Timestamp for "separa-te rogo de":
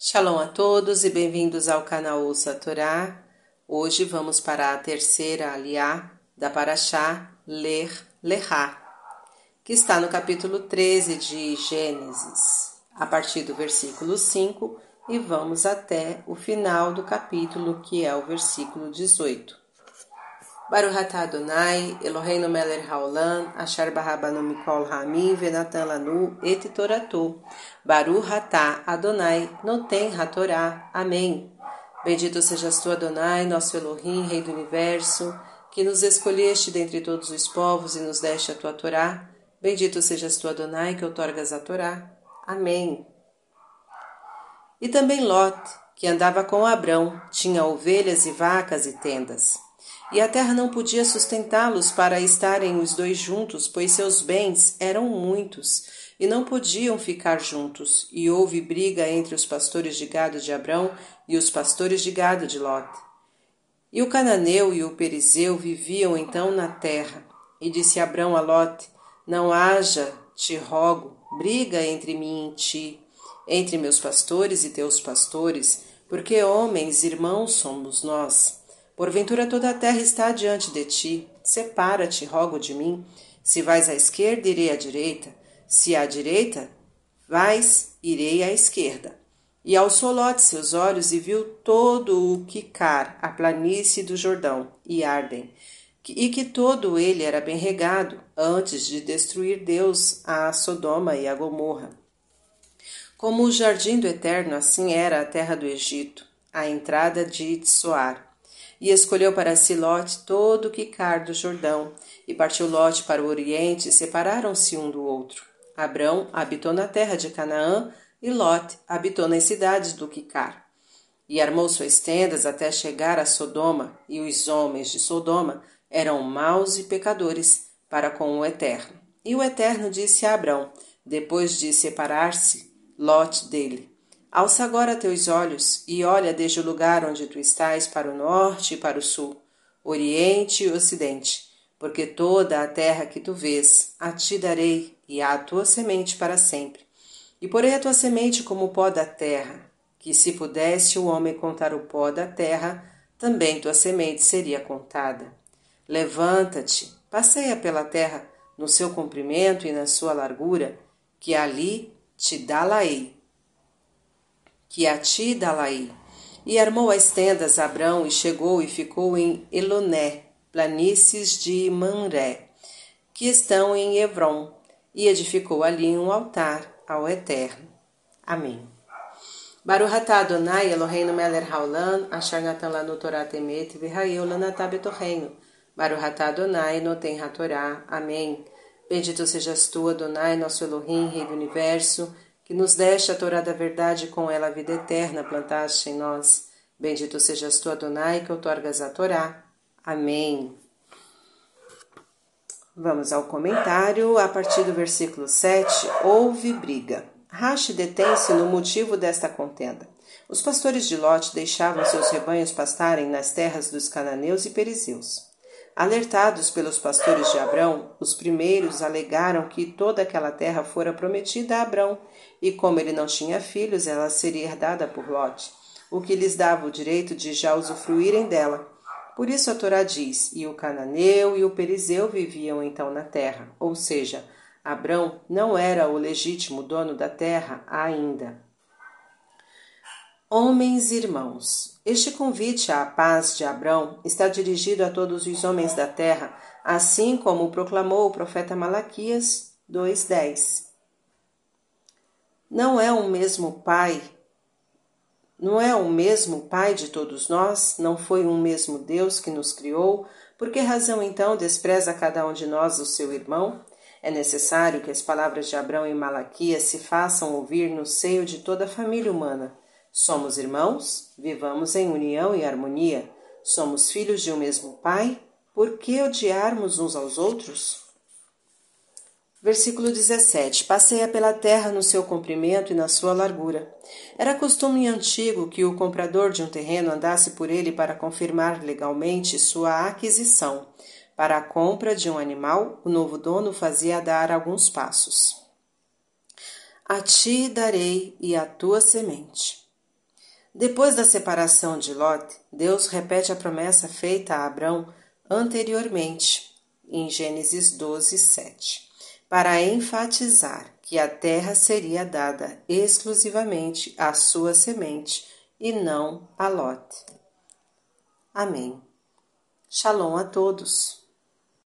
81.44-82.74